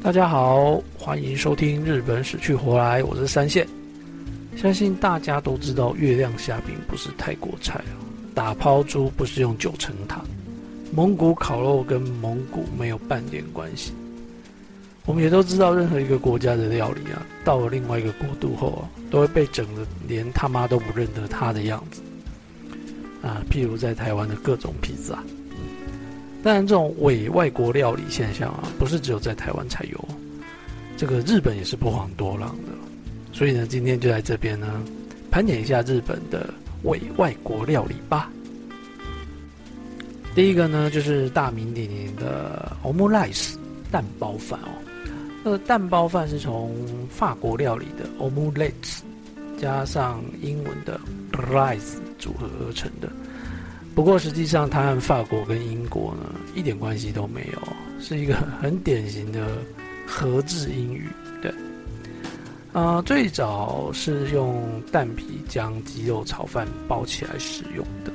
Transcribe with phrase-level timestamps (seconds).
[0.00, 3.68] 大家好，欢迎收听《日本死去活来》，我是三线。
[4.56, 8.00] 相信大家都知道，月亮虾饼不是泰国菜啊，
[8.34, 10.22] 打抛猪不是用九层塔，
[10.94, 13.92] 蒙古烤肉跟蒙古没有半点关系。
[15.04, 22.00] 我们也都知道，任何一个国家的料理啊，到了另外一个国度后啊，都会被整的连他妈都不认得他的样子。
[23.20, 25.22] 啊，譬如在台湾的各种披萨。
[26.42, 30.08] 当然，这种伪外国料理现象啊，不是只有在台湾才有，
[30.96, 32.72] 这个日本也是不遑多让的。
[33.32, 34.82] 所以呢，今天就在这边呢，
[35.30, 36.54] 盘点一下日本的
[36.84, 38.30] 伪外国料理吧。
[40.34, 43.56] 第一个呢，就是大名鼎鼎的 omelette
[43.90, 44.68] 蛋包饭哦。
[45.42, 46.74] 那个蛋包饭是从
[47.08, 49.00] 法国料理的 omelette
[49.60, 51.00] 加上英文的
[51.32, 53.10] rice 组合而成的。
[53.98, 57.58] 不过实际上，它和法国跟英国呢一点关系都没有，
[58.00, 59.58] 是一个很典型的
[60.06, 61.08] 合制英语。
[61.42, 61.52] 对，
[62.72, 68.12] 啊，最早是用蛋皮将鸡肉炒饭包起来使用的。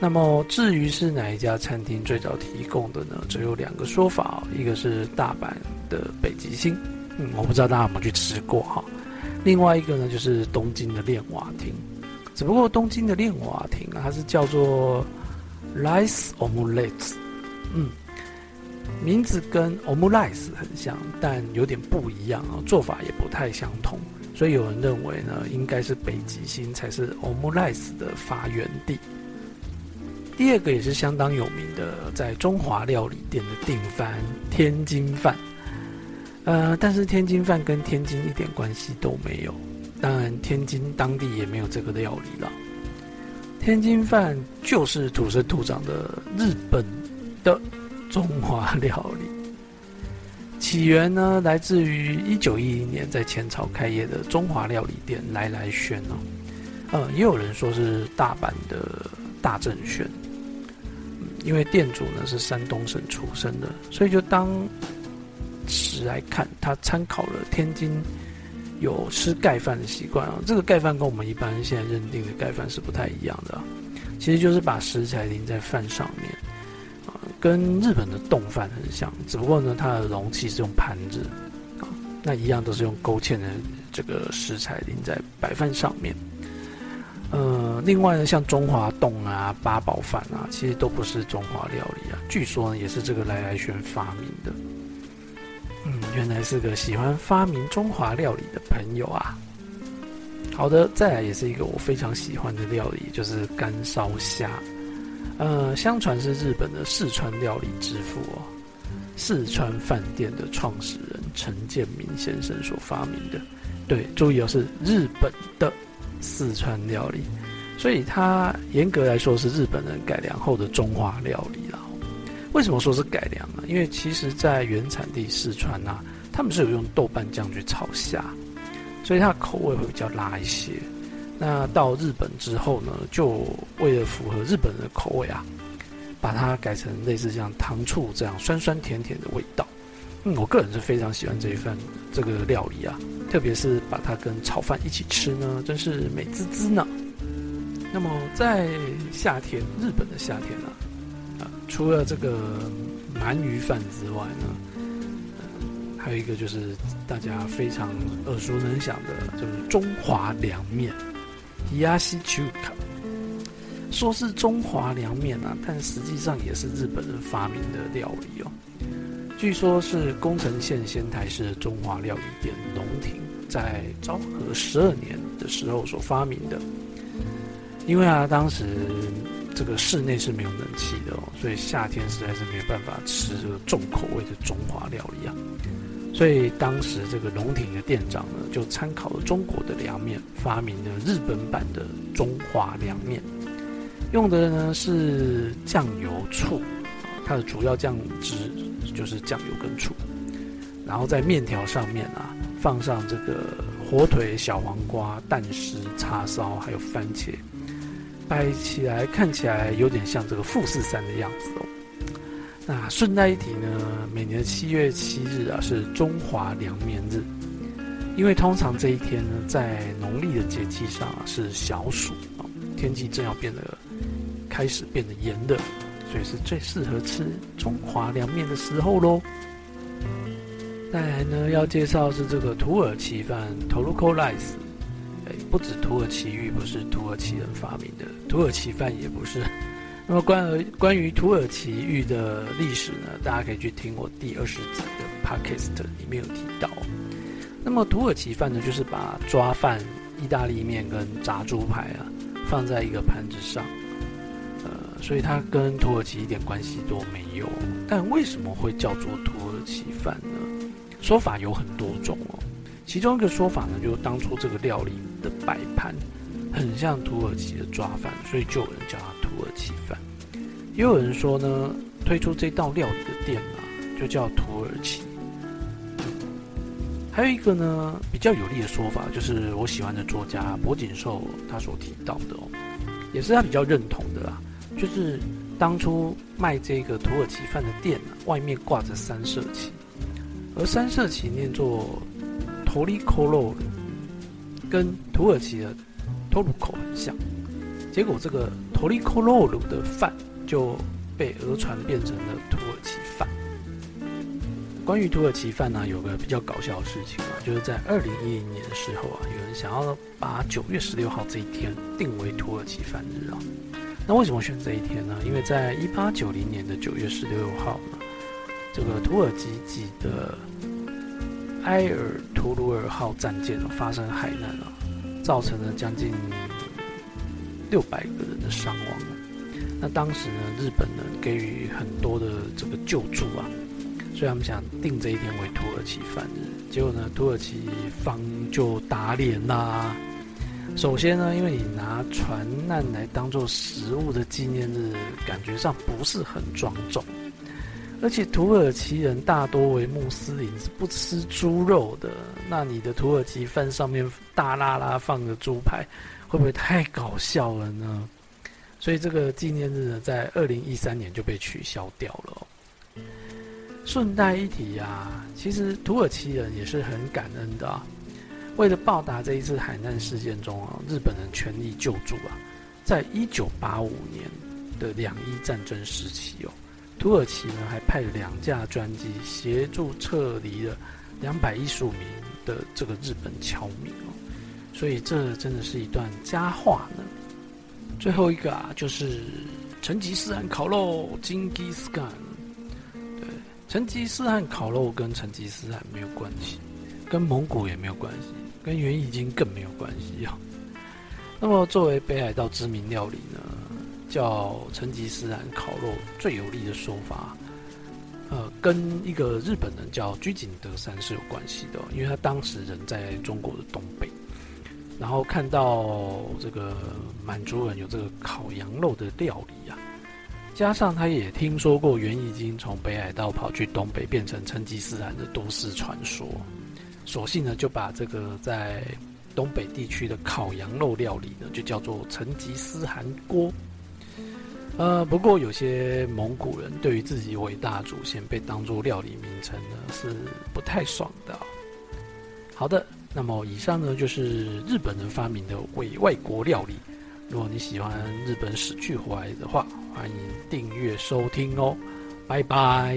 [0.00, 3.26] 那么，至于是哪一家餐厅最早提供的呢？
[3.28, 5.50] 只有两个说法，一个是大阪
[5.90, 6.74] 的北极星，
[7.18, 8.82] 嗯，我不知道大家有没有去吃过哈。
[9.44, 11.74] 另外一个呢，就是东京的练瓦亭。
[12.36, 15.02] 只不过东京的练瓦亭啊，它是叫做
[15.74, 17.14] rice omelette，
[17.74, 17.88] 嗯，
[19.02, 23.98] 名字跟 omelette 很像，但有点不一样啊，做法也不太相同。
[24.34, 28.98] 所以有人认为呢，应该是北极星才是 omelette 的发源地。
[30.36, 34.12] 第二个也是相当有名的，在中华料理店的定番
[34.50, 35.34] 天津饭，
[36.44, 39.54] 呃，但是天津饭跟天津一点关系都没有。
[40.00, 42.50] 当然，天津当地也没有这个料理了。
[43.60, 46.84] 天津饭就是土生土长的日本
[47.42, 47.60] 的
[48.10, 56.16] 中华料理，起源呢来自于一九一零年在前朝开业的中华料理店来来轩哦。
[56.92, 59.10] 呃，也有人说是大阪的
[59.42, 60.08] 大正轩。
[61.44, 64.48] 因为店主呢是山东省出生的，所以就当
[65.68, 67.88] 时来看，他参考了天津
[68.86, 70.34] 有吃盖饭的习惯啊。
[70.46, 73.60] 这个盖饭跟我们一般现在认定的盖饭是不太一样的，
[74.18, 76.30] 其实就是把食材淋在饭上面
[77.06, 81.20] 啊，跟日本的冻饭很像，只不过呢它的容器是用盘子
[81.80, 81.84] 啊，
[82.22, 83.48] 那一样都是用勾芡的
[83.92, 86.14] 这个食材淋在白饭上面。
[87.32, 92.14] 呃，另外呢，像中华冻啊、八宝饭啊，其实都不是中华料理啊。
[92.28, 94.52] 据说呢，也是这个来来轩发明的。
[96.16, 99.36] 原来是个喜欢发明中华料理的朋友啊。
[100.54, 104.50] 好的，再来也是一个我非常喜欢的料理，就是干烧虾。
[105.38, 108.40] 呃，相传是日本的四川料理之父哦，
[109.16, 113.38] 四川饭店的创始人陈建明先生所发明的。
[113.86, 115.72] 对，注意哦，是日本的。
[116.18, 117.20] 四川料理，
[117.76, 121.60] 所以它严格来说是日本人改良后的中华料理。
[122.56, 123.62] 为什么说是改良呢？
[123.68, 126.02] 因为其实在原产地四川啊，
[126.32, 128.24] 他们是有用豆瓣酱去炒虾，
[129.04, 130.72] 所以它的口味会比较辣一些。
[131.38, 133.46] 那到日本之后呢，就
[133.78, 135.44] 为了符合日本人的口味啊，
[136.18, 139.68] 把它改成类似像糖醋这样酸酸甜甜的味道。
[140.24, 141.76] 嗯，我个人是非常喜欢这一份
[142.10, 142.98] 这个料理啊。
[143.30, 146.88] 特别是把它跟炒饭一起吃呢，真是美滋滋呢。
[147.92, 148.66] 那么在
[149.12, 150.72] 夏天，日本的夏天呢，啊，
[151.68, 152.38] 除了这个
[153.14, 154.46] 鳗鱼饭之外呢，
[155.98, 156.74] 还有一个就是
[157.06, 157.90] 大家非常
[158.26, 160.92] 耳熟能详的，就是中华凉面。
[161.74, 162.72] ，Yasi c h u k a
[163.90, 168.50] 说是中华凉面啊，但实际上也是日本人发明的料理哦。
[169.38, 176.58] 据说，是宫城县仙台市的中华料理店龙庭在昭和十二年的时候所发明的。
[177.86, 178.64] 因为啊，当时
[179.56, 185.34] 这个室内是没有冷气的哦，所以夏天实在是没有办法吃这个重口味的中华料理啊。
[186.14, 193.20] 所以当时这个龙庭的店长呢，就参考了中国的凉面，发明了日本版的中华凉面，
[194.12, 196.62] 用的呢是酱油醋，
[197.26, 198.34] 它的主要酱汁。
[198.94, 199.92] 就是酱油跟醋，
[200.86, 207.34] 然后在面条上面啊放上这个火腿、小黄瓜、蛋丝、叉烧，还有番茄，
[208.28, 211.66] 摆起来看起来有点像这个富士山的样子哦。
[212.66, 217.22] 那顺带一提呢，每年七月七日啊是中华凉面日，
[218.16, 222.42] 因为通常这一天呢在农历的节气上啊是小暑啊，
[222.76, 223.78] 天气正要变得
[224.48, 225.56] 开始变得炎热。
[226.12, 227.26] 所以是最适合吃
[227.58, 229.20] 中华凉面的时候喽。
[230.92, 234.54] 再来呢，要介绍是这个土耳其饭 （Turco rice）。
[235.50, 239.42] 不止土耳其玉不是土耳其人发明的，土耳其饭也不是。
[240.08, 246.70] 那么关于关于土耳其玉的历史呢，大家可以去听我第二十集的 podcast 里面有提到。
[247.64, 249.80] 那么土耳其饭呢，就是把抓饭、
[250.22, 252.06] 意大利面跟炸猪排啊
[252.46, 253.64] 放在一个盘子上，
[254.64, 257.48] 呃，所以它跟土耳其一点关系都没有。
[257.88, 260.70] 但为什么会叫做土耳其饭呢？
[261.00, 262.38] 说法有很多种哦。
[262.86, 265.92] 其中一个说法呢，就是当初这个料理的摆盘
[266.52, 269.98] 很像土耳其的抓饭，所以就有人叫它土耳其饭。
[270.74, 273.58] 也有人说呢，推出这道料理的店啊，
[274.00, 275.02] 就叫土耳其。
[277.10, 282.46] 还有一个呢，比较有力的说法，就是我喜欢的作家柏锦寿他所提到的哦，
[283.12, 284.38] 也是他比较认同的啦，
[284.78, 285.18] 就是
[285.58, 289.72] 当初卖这个土耳其饭的店啊，外面挂着三色旗，
[290.54, 292.00] 而三色旗念作
[292.76, 293.54] 托里科罗，
[294.70, 295.74] 跟土耳其的
[296.30, 297.16] 托鲁口很像，
[297.90, 300.14] 结果这个托里科罗鲁的饭
[300.46, 300.76] 就
[301.16, 303.26] 被讹传变成了土耳其饭。
[304.84, 313.38] 关于土耳其饭呢，有个比较搞笑的事情啊，就是在二零一零年的时候啊，有人想要把九月十六号这一天定为土耳其饭日啊。
[314.06, 315.16] 那为什么选这一天呢？
[315.24, 317.96] 因为在一八九零年的九月十六号呢，
[318.74, 320.36] 这个土耳其籍的
[321.66, 324.70] 埃尔图鲁尔号战舰发生海难啊，
[325.24, 326.12] 造成了将近
[327.68, 328.98] 六百个人的伤亡。
[329.80, 332.26] 那当时呢，日本呢给予很多的
[332.56, 333.44] 这个救助啊。
[334.14, 337.68] 所以他们想定这一天为土耳其饭日，结果呢，土耳其
[338.02, 338.18] 方
[338.52, 339.94] 就打脸啦。
[340.76, 344.92] 首先呢，因为你拿船难来当做食物的纪念日，
[345.26, 347.04] 感觉上不是很庄重。
[348.02, 352.10] 而且土耳其人大多为穆斯林，是不吃猪肉的。
[352.48, 355.86] 那你的土耳其饭上面大拉拉放的猪排，
[356.28, 358.08] 会不会太搞笑了呢？
[358.78, 362.46] 所以这个纪念日呢，在二零一三年就被取消掉了。
[363.86, 367.84] 顺带一提啊，其实土耳其人也是很感恩的啊。
[368.56, 372.36] 为了报答这一次海难事件中啊，日本人全力救助啊，
[372.84, 374.24] 在一九八五年
[374.78, 376.50] 的两伊战争时期哦，
[376.98, 380.76] 土耳其呢还派了两架专机协助撤离了
[381.20, 382.00] 两百一十五名
[382.44, 384.12] 的这个日本侨民哦，
[384.72, 387.02] 所以这真的是一段佳话呢。
[387.98, 389.20] 最后一个啊，就是
[389.80, 392.04] 成吉思汗烤肉，金吉斯干。
[393.68, 396.58] 成吉思汗烤肉跟成吉思汗没有关系，
[397.10, 398.28] 跟蒙古也没有关系，
[398.62, 400.38] 跟元义经更没有关系啊。
[401.40, 403.40] 那么作为北海道知名料理呢，
[404.08, 407.36] 叫成吉思汗烤肉最有力的说法，
[408.30, 414.08] 呃，跟一个日本人叫居井德三是有关系的，因为他当时人在中国的东北，
[414.98, 416.76] 然后看到这个
[417.24, 419.76] 满族人有这个烤羊肉的料理啊。
[420.54, 426.26] 加上他也听说过元义经从北海道跑去东北，变成成吉思汗的都市传说，
[427.04, 428.82] 索性呢就把这个在
[429.34, 433.52] 东北地区的烤羊肉料理呢，就叫做成吉思汗锅。
[434.78, 440.14] 呃，不过有些蒙古人对于自己伟大祖先被当作料理名称呢，是
[440.52, 441.38] 不太爽的。
[442.54, 446.74] 好的，那么以上呢就是日本人发明的伪外国料理。
[447.28, 447.90] 如果你喜欢
[448.26, 450.16] 日本死去活来的话，欢迎
[450.50, 451.76] 订阅收听哦，
[452.28, 452.96] 拜拜。